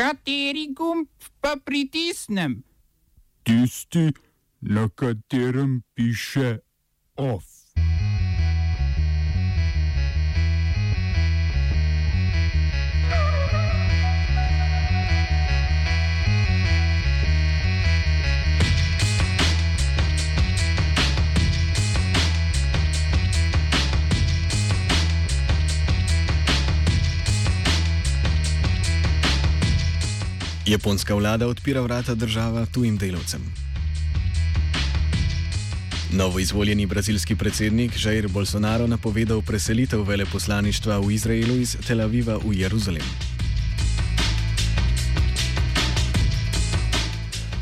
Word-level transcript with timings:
Kateri 0.00 0.72
gumb 0.72 1.08
pa 1.44 1.56
pritisnem? 1.64 2.62
Tisti, 3.44 4.06
na 4.60 4.88
katerem 4.88 5.82
piše 5.94 6.58
OF. 7.16 7.49
Japonska 30.70 31.14
vlada 31.14 31.48
odpira 31.48 31.80
vrata 31.80 32.14
država 32.14 32.66
tujim 32.66 32.98
delavcem. 32.98 33.40
Novo 36.12 36.38
izvoljeni 36.38 36.86
brazilski 36.86 37.36
predsednik 37.36 37.92
Jair 38.04 38.28
Bolsonaro 38.28 38.86
napovedal 38.86 39.42
preselitev 39.42 40.02
veleposlaništva 40.02 40.98
v 40.98 41.12
Izraelu 41.12 41.56
iz 41.56 41.76
Tel 41.86 42.00
Aviva 42.00 42.38
v 42.44 42.54
Jeruzalem. 42.54 43.02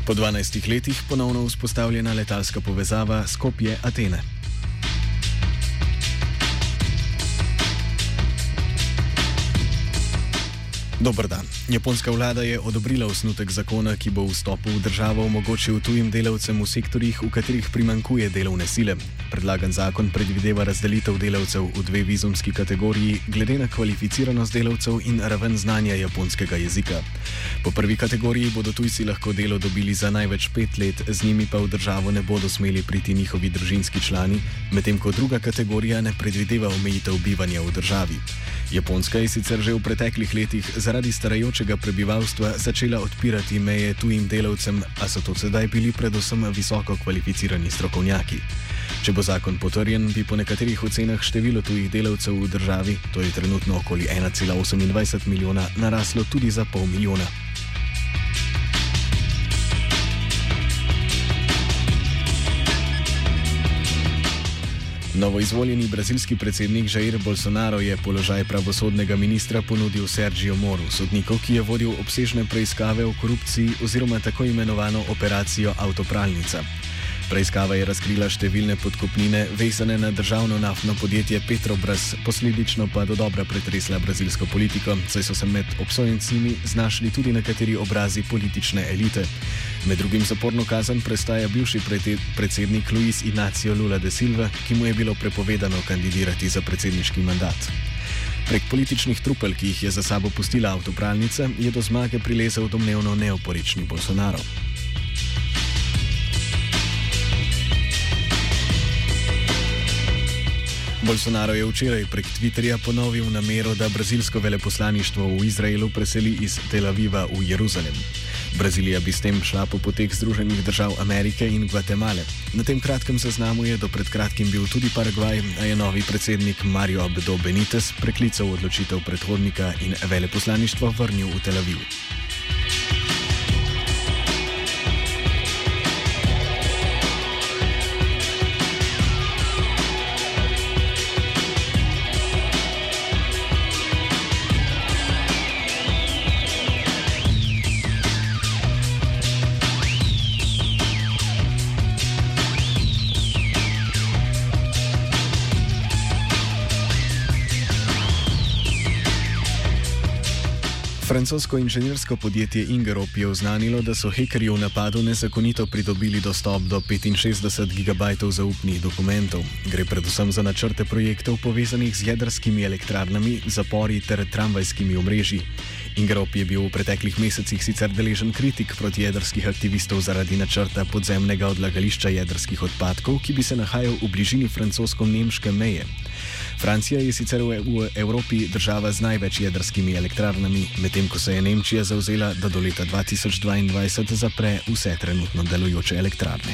Po 0.05 0.13
12 0.13 0.69
letih 0.69 1.01
ponovno 1.09 1.45
vzpostavljena 1.45 2.13
letalska 2.13 2.61
povezava 2.61 3.27
Skopje 3.27 3.77
Dobr 10.99 11.27
dan. 11.27 11.47
Japonska 11.69 12.11
vlada 12.11 12.43
je 12.43 12.59
odobrila 12.59 13.05
osnutek 13.07 13.51
zakona, 13.51 13.95
ki 13.95 14.11
bo 14.11 14.25
vstop 14.27 14.59
v 14.67 14.81
državo 14.83 15.23
omogočil 15.25 15.79
tujim 15.79 16.11
delavcem 16.11 16.59
v 16.59 16.67
sektorjih, 16.67 17.21
v 17.23 17.29
katerih 17.31 17.69
primankuje 17.71 18.27
delovne 18.29 18.67
sile. 18.67 18.97
Predlagan 19.31 19.71
zakon 19.71 20.09
predvideva 20.11 20.67
razdelitev 20.67 21.15
delavcev 21.15 21.71
v 21.71 21.83
dve 21.87 22.03
vizumski 22.03 22.51
kategoriji, 22.51 23.21
glede 23.31 23.55
na 23.63 23.67
kvalificiranost 23.71 24.51
delavcev 24.51 24.99
in 25.07 25.23
raven 25.23 25.55
znanja 25.57 25.95
japonskega 25.95 26.59
jezika. 26.59 26.99
Po 27.63 27.71
prvi 27.71 27.95
kategoriji 27.95 28.51
bodo 28.51 28.75
tujci 28.75 29.07
lahko 29.07 29.31
delo 29.31 29.55
dobili 29.57 29.93
za 29.93 30.11
največ 30.11 30.49
pet 30.51 30.77
let, 30.77 30.99
z 31.07 31.23
njimi 31.23 31.47
pa 31.47 31.63
v 31.63 31.71
državo 31.71 32.11
ne 32.11 32.21
bodo 32.21 32.49
smeli 32.49 32.83
priti 32.83 33.13
njihovi 33.13 33.49
družinski 33.49 34.03
člani, 34.03 34.41
medtem 34.75 34.99
ko 34.99 35.15
druga 35.15 35.39
kategorija 35.39 36.01
ne 36.01 36.11
predvideva 36.19 36.67
omejitev 36.67 37.23
bivanja 37.23 37.61
v 37.61 37.71
državi. 37.71 38.19
Japonska 38.71 39.17
je 39.17 39.27
sicer 39.27 39.61
že 39.61 39.73
v 39.73 39.81
preteklih 39.81 40.29
letih 40.33 40.61
zaradi 40.89 41.11
starajočega 41.11 41.77
prebivalstva 41.77 42.57
začela 42.57 42.99
odpirati 42.99 43.59
meje 43.59 43.93
tujim 43.93 44.27
delavcem, 44.27 44.81
a 45.01 45.07
so 45.07 45.21
to 45.21 45.35
sedaj 45.35 45.67
bili 45.67 45.91
predvsem 45.91 46.45
visoko 46.55 46.95
kvalificirani 47.03 47.69
strokovnjaki. 47.71 48.39
Če 49.05 49.13
bo 49.13 49.21
zakon 49.21 49.59
potrjen, 49.61 50.07
bi 50.15 50.23
po 50.25 50.39
nekaterih 50.39 50.81
ocenah 50.83 51.21
število 51.21 51.61
tujih 51.61 51.91
delavcev 51.93 52.39
v 52.41 52.49
državi, 52.55 52.97
to 53.13 53.21
je 53.21 53.29
trenutno 53.37 53.77
okoli 53.77 54.09
1,28 54.09 55.27
milijona, 55.27 55.67
naraslo 55.77 56.25
tudi 56.31 56.49
za 56.49 56.65
pol 56.65 56.89
milijona. 56.89 57.48
Novoizvoljeni 65.19 65.87
brazilski 65.87 66.35
predsednik 66.35 66.95
Jair 66.95 67.17
Bolsonaro 67.23 67.79
je 67.79 67.97
položaj 67.97 68.43
pravosodnega 68.43 69.15
ministra 69.15 69.61
ponudil 69.61 70.07
Sergio 70.07 70.55
Moru, 70.55 70.83
sodniku, 70.89 71.35
ki 71.45 71.55
je 71.55 71.61
vodil 71.61 71.91
obsežne 71.99 72.45
preiskave 72.49 73.05
o 73.05 73.13
korupciji 73.21 73.69
oziroma 73.83 74.19
tako 74.19 74.45
imenovano 74.45 75.03
operacijo 75.11 75.73
Avtopralnica. 75.79 76.63
Preiskava 77.29 77.75
je 77.77 77.85
razkrila 77.85 78.25
številne 78.25 78.73
podkupnine, 78.81 79.43
vezane 79.53 79.99
na 80.01 80.09
državno 80.09 80.55
naftno 80.57 80.95
podjetje 80.97 81.37
Petrobras, 81.45 82.15
posledično 82.25 82.87
pa 82.89 83.03
do 83.05 83.13
dobra 83.13 83.43
pretresla 83.45 83.99
brazilsko 84.01 84.47
politiko, 84.49 84.95
saj 85.13 85.27
so 85.27 85.35
se 85.37 85.45
med 85.45 85.75
obsojencimi 85.77 86.55
znašli 86.71 87.11
tudi 87.13 87.29
nekateri 87.35 87.75
obrazi 87.77 88.23
politične 88.25 88.87
elite. 88.89 89.27
Med 89.85 90.01
drugim 90.01 90.25
zaporno 90.25 90.65
kazen 90.65 91.03
prestaja 91.05 91.51
bivši 91.53 91.83
predsednik 92.35 92.89
Luis 92.97 93.21
Inacio 93.21 93.77
Lula 93.77 94.01
de 94.01 94.09
Silva, 94.09 94.49
ki 94.65 94.79
mu 94.79 94.89
je 94.89 94.95
bilo 94.97 95.13
prepovedano 95.13 95.83
kandidirati 95.87 96.49
za 96.49 96.65
predsedniški 96.65 97.21
mandat. 97.29 97.69
Prek 98.49 98.65
političnih 98.71 99.21
trupel, 99.21 99.53
ki 99.53 99.69
jih 99.69 99.83
je 99.83 99.93
za 99.99 100.03
sabo 100.03 100.33
pustila 100.33 100.73
avtopralnica, 100.73 101.45
je 101.61 101.69
do 101.69 101.85
zmage 101.85 102.17
prilezel 102.25 102.65
domnevno 102.73 103.13
neoporični 103.15 103.85
Bolsonaro. 103.85 104.41
Bolsonaro 111.09 111.53
je 111.57 111.65
včeraj 111.65 112.03
prek 112.05 112.27
Twitterja 112.37 112.77
ponovil 112.85 113.25
namero, 113.33 113.73
da 113.75 113.89
brazilsko 113.89 114.39
veleposlaništvo 114.39 115.25
v 115.27 115.45
Izraelu 115.45 115.89
preseli 115.89 116.37
iz 116.41 116.59
Tel 116.71 116.85
Aviva 116.85 117.25
v 117.25 117.49
Jeruzalem. 117.49 117.93
Brazilija 118.57 118.99
bi 118.99 119.11
s 119.11 119.21
tem 119.21 119.41
šla 119.43 119.65
po 119.65 119.77
potek 119.77 120.13
Združenih 120.13 120.61
držav 120.65 120.93
Amerike 121.01 121.47
in 121.47 121.67
Gvatemale. 121.67 122.21
Na 122.53 122.63
tem 122.63 122.79
kratkem 122.79 123.19
seznamu 123.19 123.65
je 123.65 123.77
do 123.77 123.87
pred 123.87 124.09
kratkim 124.09 124.51
bil 124.51 124.67
tudi 124.69 124.93
Paragvaj, 124.95 125.41
a 125.61 125.65
je 125.65 125.75
novi 125.75 126.05
predsednik 126.05 126.63
Mario 126.63 127.01
Abdo 127.01 127.37
Benitez 127.43 127.89
preklical 128.01 128.53
odločitev 128.53 129.01
predhodnika 129.05 129.73
in 129.81 129.97
veleposlaništvo 130.05 130.93
vrnil 130.97 131.27
v 131.27 131.41
Tel 131.41 131.57
Aviv. 131.57 131.81
Francosko 161.19 161.57
inženirsko 161.57 162.15
podjetje 162.15 162.63
Ingerop 162.69 163.17
je 163.17 163.27
oznanilo, 163.27 163.81
da 163.81 163.95
so 163.95 164.07
hekerji 164.09 164.49
v 164.49 164.57
napadu 164.57 165.01
nezakonito 165.03 165.65
pridobili 165.65 166.21
dostop 166.21 166.61
do 166.61 166.79
65 166.79 167.75
GB 167.75 168.31
zaupnih 168.31 168.81
dokumentov. 168.81 169.43
Gre 169.71 169.85
predvsem 169.85 170.31
za 170.31 170.41
načrte 170.41 170.85
projektov 170.85 171.37
povezanih 171.43 171.95
z 171.95 172.07
jedrskimi 172.07 172.63
elektrarnami, 172.63 173.41
zapori 173.47 173.99
ter 173.99 174.23
tramvajskimi 174.31 174.95
omrežji. 174.95 175.41
Ingerop 175.97 176.35
je 176.35 176.45
bil 176.45 176.61
v 176.61 176.71
preteklih 176.71 177.19
mesecih 177.19 177.63
sicer 177.63 177.91
deležen 177.91 178.31
kritik 178.31 178.71
proti 178.79 179.03
jedrskih 179.03 179.47
aktivistov 179.47 179.99
zaradi 179.99 180.39
načrta 180.39 180.85
podzemnega 180.85 181.51
odlagališča 181.51 182.15
jedrskih 182.15 182.63
odpadkov, 182.63 183.19
ki 183.19 183.33
bi 183.33 183.43
se 183.43 183.59
nahajal 183.59 183.99
v 183.99 184.07
bližini 184.07 184.47
francosko-nemške 184.47 185.51
meje. 185.51 185.83
Francija 186.59 186.99
je 186.99 187.13
sicer 187.13 187.41
v 187.41 187.87
Evropi 187.95 188.47
država 188.47 188.91
z 188.91 189.01
največ 189.01 189.39
jedrskimi 189.39 189.95
elektrarnami, 189.95 190.67
medtem 190.81 191.07
ko 191.07 191.19
se 191.19 191.35
je 191.35 191.41
Nemčija 191.41 191.83
zauzela, 191.83 192.33
da 192.33 192.49
do 192.49 192.59
leta 192.59 192.83
2022 192.85 194.15
zapre 194.15 194.59
vse 194.67 194.97
trenutno 194.99 195.43
delujoče 195.43 195.95
elektrarne. 195.95 196.53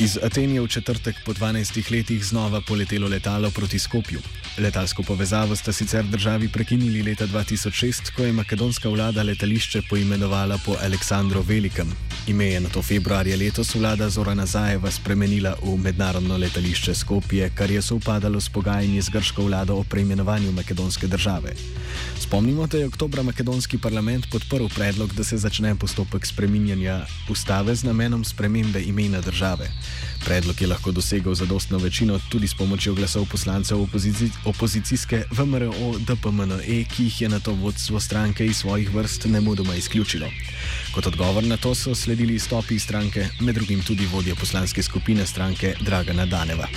Iz 0.00 0.18
Aten 0.22 0.52
je 0.54 0.60
v 0.60 0.68
četrtek 0.68 1.16
po 1.24 1.32
12 1.32 1.92
letih 1.92 2.24
znova 2.24 2.60
poletelo 2.60 3.08
letalo 3.08 3.50
proti 3.50 3.78
Skopju. 3.78 4.20
Letalsko 4.58 5.02
povezavo 5.02 5.56
sta 5.56 5.72
sicer 5.72 6.04
državi 6.04 6.48
prekinili 6.48 7.02
leta 7.02 7.26
2006, 7.26 8.12
ko 8.16 8.22
je 8.22 8.32
makedonska 8.32 8.88
vlada 8.88 9.22
letališče 9.22 9.82
poimenovala 9.90 10.58
po 10.64 10.76
Aleksandru 10.84 11.42
Velikem. 11.42 11.92
Ime 12.26 12.44
je 12.44 12.60
na 12.60 12.68
to 12.68 12.82
februarja 12.82 13.36
letos 13.36 13.74
vlada 13.74 14.08
Zorana 14.10 14.46
Zajeva 14.46 14.90
spremenila 14.90 15.54
v 15.62 15.76
mednarodno 15.76 16.36
letališče 16.36 16.94
Skopje, 16.94 17.50
kar 17.54 17.70
je 17.70 17.82
sovpadalo 17.82 18.40
s 18.40 18.48
pogajanji 18.48 19.02
z 19.02 19.10
grško 19.10 19.42
vlado 19.42 19.76
o 19.76 19.84
preimenovanju 19.84 20.52
makedonske 20.52 21.06
države. 21.06 21.52
Spomnimo, 22.20 22.66
da 22.66 22.78
je 22.78 22.86
oktober 22.86 23.22
makedonski 23.22 23.78
parlament 23.78 24.26
podprl 24.32 24.66
predlog, 24.74 25.12
da 25.14 25.24
se 25.24 25.36
začne 25.36 25.74
postopek 25.76 26.26
spreminjanja 26.26 27.06
ustave 27.30 27.74
z 27.74 27.84
namenom 27.84 28.24
spremembe 28.24 28.82
imena 28.82 29.20
države. 29.20 29.70
Predlog 30.24 30.60
je 30.60 30.66
lahko 30.66 30.92
dosegel 30.92 31.34
zadostno 31.34 31.78
večino 31.78 32.18
tudi 32.28 32.48
s 32.48 32.54
pomočjo 32.54 32.94
glasov 32.94 33.26
poslancev 33.30 33.82
opozici 33.82 34.30
opozicijske 34.46 35.22
VMRO 35.30 35.98
DPMNE, 35.98 36.84
ki 36.90 37.04
jih 37.04 37.20
je 37.22 37.28
na 37.28 37.40
to 37.40 37.52
vodstvo 37.52 38.00
stranke 38.00 38.46
iz 38.46 38.56
svojih 38.56 38.94
vrst 38.94 39.24
ne 39.24 39.40
mudoma 39.40 39.74
izključilo. 39.74 40.26
Kot 40.94 41.06
odgovor 41.06 41.44
na 41.44 41.56
to 41.56 41.74
so 41.74 41.94
sledili 41.94 42.38
stopi 42.38 42.78
stranke, 42.78 43.28
med 43.40 43.54
drugim 43.54 43.82
tudi 43.82 44.06
vodja 44.12 44.34
poslanske 44.34 44.82
skupine 44.82 45.26
stranke 45.26 45.74
Dragana 45.80 46.26
Daneva. 46.26 46.68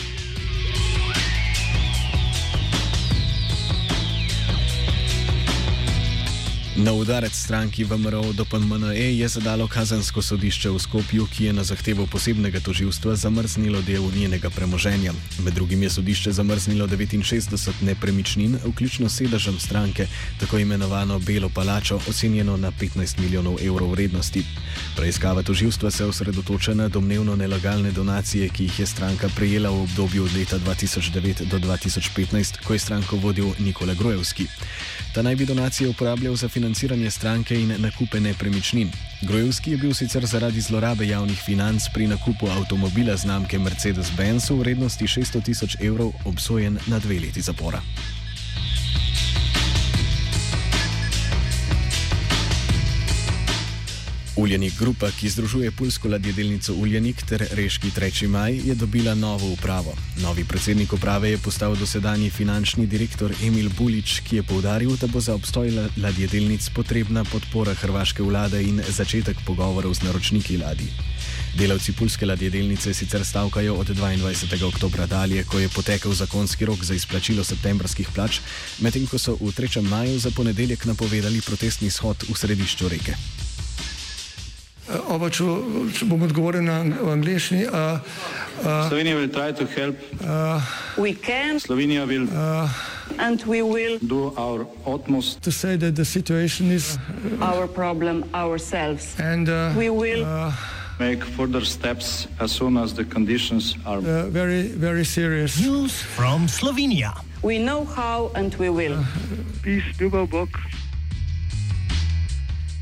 Na 6.90 6.94
udarec 6.94 7.36
stranki 7.36 7.84
VMRO 7.84 8.34
do 8.34 8.46
PMNE 8.46 9.18
je 9.18 9.28
zadalo 9.28 9.68
kazansko 9.68 10.22
sodišče 10.22 10.70
v 10.74 10.80
Skopju, 10.80 11.28
ki 11.30 11.44
je 11.46 11.52
na 11.54 11.64
zahtevo 11.64 12.08
posebnega 12.10 12.60
toživstva 12.66 13.14
zamrznilo 13.16 13.82
del 13.86 14.10
njenega 14.16 14.50
premoženja. 14.50 15.14
Med 15.46 15.54
drugim 15.54 15.84
je 15.84 15.90
sodišče 15.90 16.32
zamrznilo 16.32 16.88
69 16.88 17.86
nepremičnin, 17.86 18.58
vključno 18.66 19.10
sedežem 19.10 19.60
stranke, 19.60 20.08
tako 20.40 20.58
imenovano 20.58 21.20
Belo 21.20 21.50
palačo, 21.50 22.00
ocenjeno 22.10 22.58
na 22.58 22.72
15 22.72 23.20
milijonov 23.20 23.62
evrov 23.62 23.92
vrednosti. 23.92 24.44
Preiskava 24.96 25.44
toživstva 25.44 25.92
se 25.92 26.06
osredotoča 26.06 26.74
na 26.74 26.88
domnevno 26.88 27.36
nelegalne 27.36 27.92
donacije, 27.92 28.50
ki 28.50 28.64
jih 28.64 28.80
je 28.80 28.86
stranka 28.86 29.30
prejela 29.36 29.70
v 29.70 29.82
obdobju 29.82 30.24
od 30.24 30.34
leta 30.34 30.58
2009 30.60 31.46
do 31.46 31.60
2015, 31.60 32.66
ko 32.66 32.74
je 32.74 32.80
stranko 32.80 33.16
vodil 33.16 33.54
Nikola 33.60 33.94
Grojevski. 33.94 34.48
Ta 35.14 35.22
naj 35.22 35.36
bi 35.36 35.46
donacije 35.46 35.90
uporabljal 35.90 36.36
za 36.36 36.50
financiranje 36.50 37.12
stranke 37.12 37.56
in 37.56 37.74
nakupe 37.78 38.20
nepremičnin. 38.20 38.92
Grojevski 39.22 39.72
je 39.72 39.78
bil 39.78 39.94
sicer 39.94 40.26
zaradi 40.26 40.62
zlorabe 40.62 41.08
javnih 41.08 41.42
financ 41.46 41.84
pri 41.94 42.08
nakupu 42.08 42.48
avtomobila 42.48 43.18
znamke 43.18 43.60
Mercedes-Benz 43.60 44.50
v 44.50 44.60
vrednosti 44.60 45.06
600 45.06 45.44
tisoč 45.44 45.76
evrov 45.82 46.12
obsojen 46.26 46.80
na 46.88 47.00
dve 47.00 47.20
leti 47.20 47.42
zapora. 47.42 47.82
Uljenik 54.40 54.80
Grupa, 54.80 55.12
ki 55.12 55.30
združuje 55.30 55.72
pulsko 55.72 56.08
ladjedelnico 56.08 56.74
Uljenik 56.74 57.24
ter 57.28 57.44
reški 57.52 57.90
3. 57.92 58.28
maj, 58.28 58.54
je 58.56 58.76
dobila 58.76 59.16
novo 59.16 59.52
upravo. 59.52 59.96
Novi 60.24 60.46
predsednik 60.48 60.94
uprave 60.94 61.30
je 61.30 61.38
postal 61.38 61.76
dosedanji 61.76 62.30
finančni 62.30 62.88
direktor 62.88 63.34
Emil 63.44 63.70
Bulič, 63.78 64.20
ki 64.20 64.36
je 64.36 64.44
povdaril, 64.44 64.96
da 65.02 65.08
bo 65.08 65.20
za 65.20 65.36
obstoj 65.36 65.74
ladjedelnic 65.98 66.70
potrebna 66.70 67.24
podpora 67.24 67.74
hrvaške 67.74 68.24
vlade 68.24 68.64
in 68.64 68.80
začetek 68.88 69.44
pogovorov 69.46 69.94
z 69.94 70.08
naročniki 70.08 70.58
ladij. 70.58 70.88
Delavci 71.60 71.92
pulske 71.92 72.26
ladjedelnice 72.26 72.94
sicer 72.94 73.26
stavkajo 73.26 73.76
od 73.76 73.90
22. 73.90 74.64
oktobra 74.64 75.06
dalje, 75.06 75.44
ko 75.44 75.60
je 75.60 75.70
potekel 75.70 76.14
zakonski 76.14 76.66
rok 76.66 76.84
za 76.84 76.96
izplačilo 76.96 77.44
septembrskih 77.44 78.08
plač, 78.16 78.40
medtem 78.80 79.08
ko 79.08 79.20
so 79.20 79.36
v 79.36 79.52
3. 79.52 79.82
maju 79.82 80.20
za 80.20 80.32
ponedeljek 80.32 80.86
napovedali 80.86 81.42
protestni 81.42 81.90
shod 81.90 82.24
v 82.30 82.40
središču 82.40 82.90
reke. 82.90 83.20
Oba, 84.90 85.30
če, 85.30 85.46
če 85.94 86.06
bom 86.10 86.24
odgovoril 86.26 86.64
na 86.66 86.80
angliški. 86.82 87.68
Uh, 87.70 88.00
uh, 88.66 88.88
Slovenija 88.90 89.20
bo 89.20 89.28
poskušala 89.28 89.94
pomagati. 90.96 91.60
Slovenija 91.62 92.06
bo 92.06 92.12
naredila 92.12 92.68
naš 93.20 94.66
utmost, 94.86 95.40
da 95.46 95.52
bo 95.52 95.68
rekla, 95.68 95.92
da 95.92 96.02
je 96.02 96.06
situacija 96.06 96.68
naš 97.40 97.68
problem, 97.76 98.24
ourselves. 98.34 99.14
In 99.20 99.46
da 99.46 99.74
bomo 99.76 100.02
naredili 100.02 100.26
nadaljnje 101.00 101.22
korake, 101.38 102.28
as 102.40 102.52
soon 102.52 102.78
as 102.78 102.94
the 102.94 103.06
conditions 103.14 103.76
are 103.86 104.02
zelo, 104.02 105.04
zelo 105.04 105.30
resni. 105.30 105.68
News 105.68 105.94
from 106.16 106.48
Slovenija. 106.48 107.14
We 107.42 107.58
know 107.58 107.86
how 107.86 108.32
and 108.36 108.56
we 108.60 108.70
will. 108.70 108.98
Peace, 109.64 109.86
ljubav, 110.00 110.28
Bog. 110.30 110.50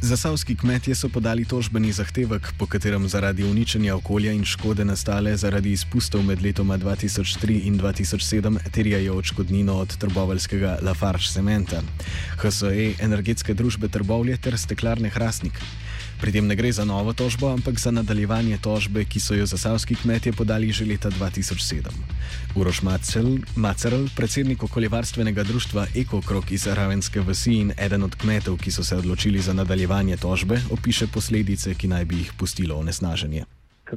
Zasavski 0.02 0.56
kmetje 0.56 0.96
so 0.96 1.10
podali 1.10 1.46
tožbeni 1.46 1.92
zahtevek, 1.92 2.54
po 2.58 2.66
katerem 2.66 3.08
zaradi 3.08 3.44
uničenja 3.44 3.96
okolja 3.96 4.32
in 4.32 4.46
škode 4.46 4.86
nastale 4.86 5.34
zaradi 5.38 5.72
izpustov 5.72 6.22
med 6.24 6.42
letoma 6.42 6.78
2003 6.78 7.66
in 7.66 7.80
2007 7.80 8.60
terjajo 8.72 9.18
odškodnino 9.18 9.74
od 9.74 9.98
trboveljskega 9.98 10.78
Lafarge 10.82 11.26
Cementa, 11.34 11.82
HSE, 12.38 12.94
energetske 13.00 13.54
družbe 13.54 13.88
Trbovlje 13.88 14.38
ter 14.38 14.58
steklarne 14.58 15.10
Hrastnik. 15.10 15.58
Pri 16.18 16.34
tem 16.34 16.48
ne 16.50 16.56
gre 16.58 16.72
za 16.74 16.82
novo 16.86 17.14
tožbo, 17.14 17.54
ampak 17.54 17.78
za 17.78 17.92
nadaljevanje 17.94 18.58
tožbe, 18.58 19.06
ki 19.06 19.20
so 19.22 19.38
jo 19.38 19.46
zasavski 19.46 19.96
kmetje 19.96 20.34
podali 20.34 20.72
že 20.74 20.86
leta 20.86 21.10
2007. 21.14 21.94
Uroš 22.58 22.82
Macerl, 23.56 24.10
predsednik 24.18 24.64
okoljevarstvenega 24.64 25.44
društva 25.44 25.86
Ekokrok 25.96 26.52
iz 26.52 26.66
Ravenske 26.68 27.22
vasi 27.22 27.54
in 27.62 27.72
eden 27.78 28.04
od 28.04 28.16
kmetov, 28.18 28.58
ki 28.58 28.72
so 28.72 28.84
se 28.84 28.98
odločili 28.98 29.40
za 29.40 29.54
nadaljevanje 29.54 30.18
tožbe, 30.18 30.58
opiše 30.72 31.06
posledice, 31.14 31.76
ki 31.78 31.88
naj 31.88 32.06
bi 32.06 32.16
jih 32.16 32.34
pustilo 32.40 32.76
onesnaženje. 32.82 33.46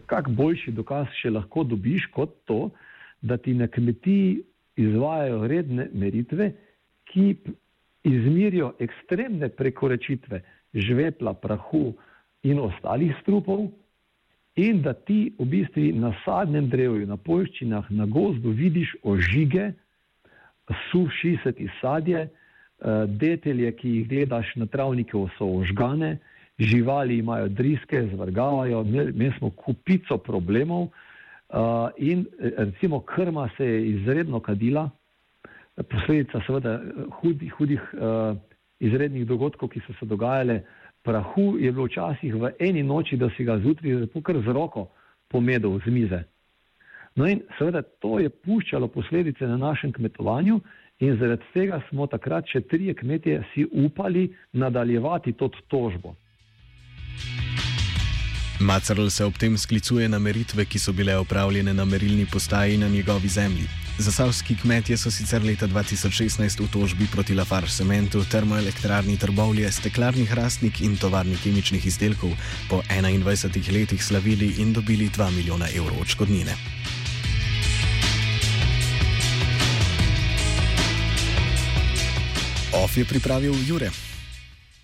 Kak 0.07 0.29
boljši 0.29 0.77
dokaz 0.77 1.09
še 1.23 1.33
lahko 1.33 1.65
dobiš 1.65 2.07
kot 2.13 2.37
to, 2.45 2.69
da 3.23 3.37
ti 3.37 3.55
na 3.55 3.69
kmetiji 3.69 4.43
izvajajo 4.77 5.47
redne 5.49 5.89
meritve, 5.93 6.53
ki 7.09 7.35
izmirijo 8.05 8.75
ekstremne 8.79 9.49
prekoračitve 9.49 10.43
žvepla, 10.75 11.35
prahu, 11.35 11.95
in 12.43 12.59
ostalih 12.59 13.15
strupov, 13.23 13.69
in 14.57 14.83
da 14.83 14.93
ti 14.93 15.33
v 15.39 15.45
bistvu 15.45 15.93
na 16.01 16.13
sadnem 16.25 16.69
drevju, 16.69 17.07
na 17.07 17.17
poljščinah, 17.17 17.91
na 17.91 18.07
gozdu 18.07 18.51
vidiš 18.51 18.95
ožige, 19.03 19.73
sušiseti 20.91 21.69
sadje, 21.81 22.29
eh, 22.29 23.07
detelje, 23.07 23.73
ki 23.77 23.89
jih 23.89 24.09
gledaš 24.09 24.57
na 24.57 24.67
travniku, 24.67 25.29
so 25.39 25.47
ožgane, 25.61 26.19
živali 26.59 27.19
imajo 27.19 27.49
driske, 27.49 28.03
zvrgavajo, 28.15 28.85
mi 29.15 29.33
smo 29.39 29.51
kupico 29.51 30.19
problemov 30.19 30.89
eh, 30.89 31.57
in 31.99 32.27
recimo 32.57 33.01
krma 33.01 33.49
se 33.57 33.67
je 33.67 33.87
izredno 33.91 34.41
kadila, 34.41 34.91
posledica 35.89 36.41
seveda 36.47 36.81
hudih, 37.21 37.53
hudih 37.53 37.81
eh, 37.95 38.35
izrednih 38.81 39.27
dogodkov, 39.27 39.69
ki 39.69 39.81
so 39.87 39.95
se 39.99 40.07
dogajale 40.07 40.63
prahu 41.03 41.59
je 41.59 41.73
bilo 41.73 41.87
včasih 41.87 42.35
v 42.35 42.53
eni 42.59 42.83
noči, 42.83 43.17
da 43.17 43.31
si 43.37 43.45
ga 43.45 43.59
zjutraj 43.59 44.07
kar 44.23 44.37
z 44.45 44.53
roko 44.53 44.89
pomedel 45.29 45.79
z 45.85 45.91
mize. 45.91 46.23
No 47.17 47.27
in 47.27 47.43
seveda 47.59 47.83
to 47.83 48.19
je 48.19 48.31
puščalo 48.31 48.89
posledice 48.89 49.47
na 49.47 49.57
našem 49.57 49.93
kmetovanju 49.93 50.61
in 51.01 51.17
zaradi 51.19 51.43
tega 51.55 51.81
smo 51.89 52.07
takrat 52.07 52.47
še 52.47 52.61
trije 52.61 52.95
kmetje 52.95 53.43
si 53.55 53.67
upali 53.73 54.29
nadaljevati 54.53 55.33
to 55.33 55.51
tožbo. 55.69 56.15
Macerl 58.61 59.09
se 59.09 59.25
ob 59.25 59.39
tem 59.41 59.57
sklicuje 59.57 60.09
na 60.09 60.19
meritve, 60.19 60.65
ki 60.65 60.79
so 60.79 60.93
bile 60.93 61.17
opravljene 61.17 61.75
na 61.75 61.85
merilni 61.85 62.27
postaji 62.33 62.77
na 62.79 62.89
njegovi 62.89 63.29
zemlji. 63.29 63.90
Zasavski 64.01 64.57
kmetje 64.57 64.97
so 64.97 65.11
sicer 65.13 65.45
leta 65.45 65.67
2016 65.69 66.61
v 66.65 66.69
tožbi 66.73 67.05
proti 67.13 67.35
Lafarge 67.37 67.69
cementu, 67.69 68.25
termoelektrarni 68.25 69.19
Trbovlje, 69.21 69.69
steklarni 69.73 70.25
Hrastnik 70.25 70.81
in 70.81 70.97
tovarni 70.97 71.37
kemičnih 71.37 71.87
izdelkov 71.87 72.33
po 72.69 72.81
21 72.89 73.73
letih 73.73 74.01
slavili 74.05 74.55
in 74.65 74.73
dobili 74.73 75.11
2 75.13 75.31
milijona 75.37 75.69
evrov 75.69 76.01
odškodnine. 76.01 76.57
OF 82.73 82.97
je 82.97 83.05
pripravil 83.05 83.55
Jure. 83.69 84.10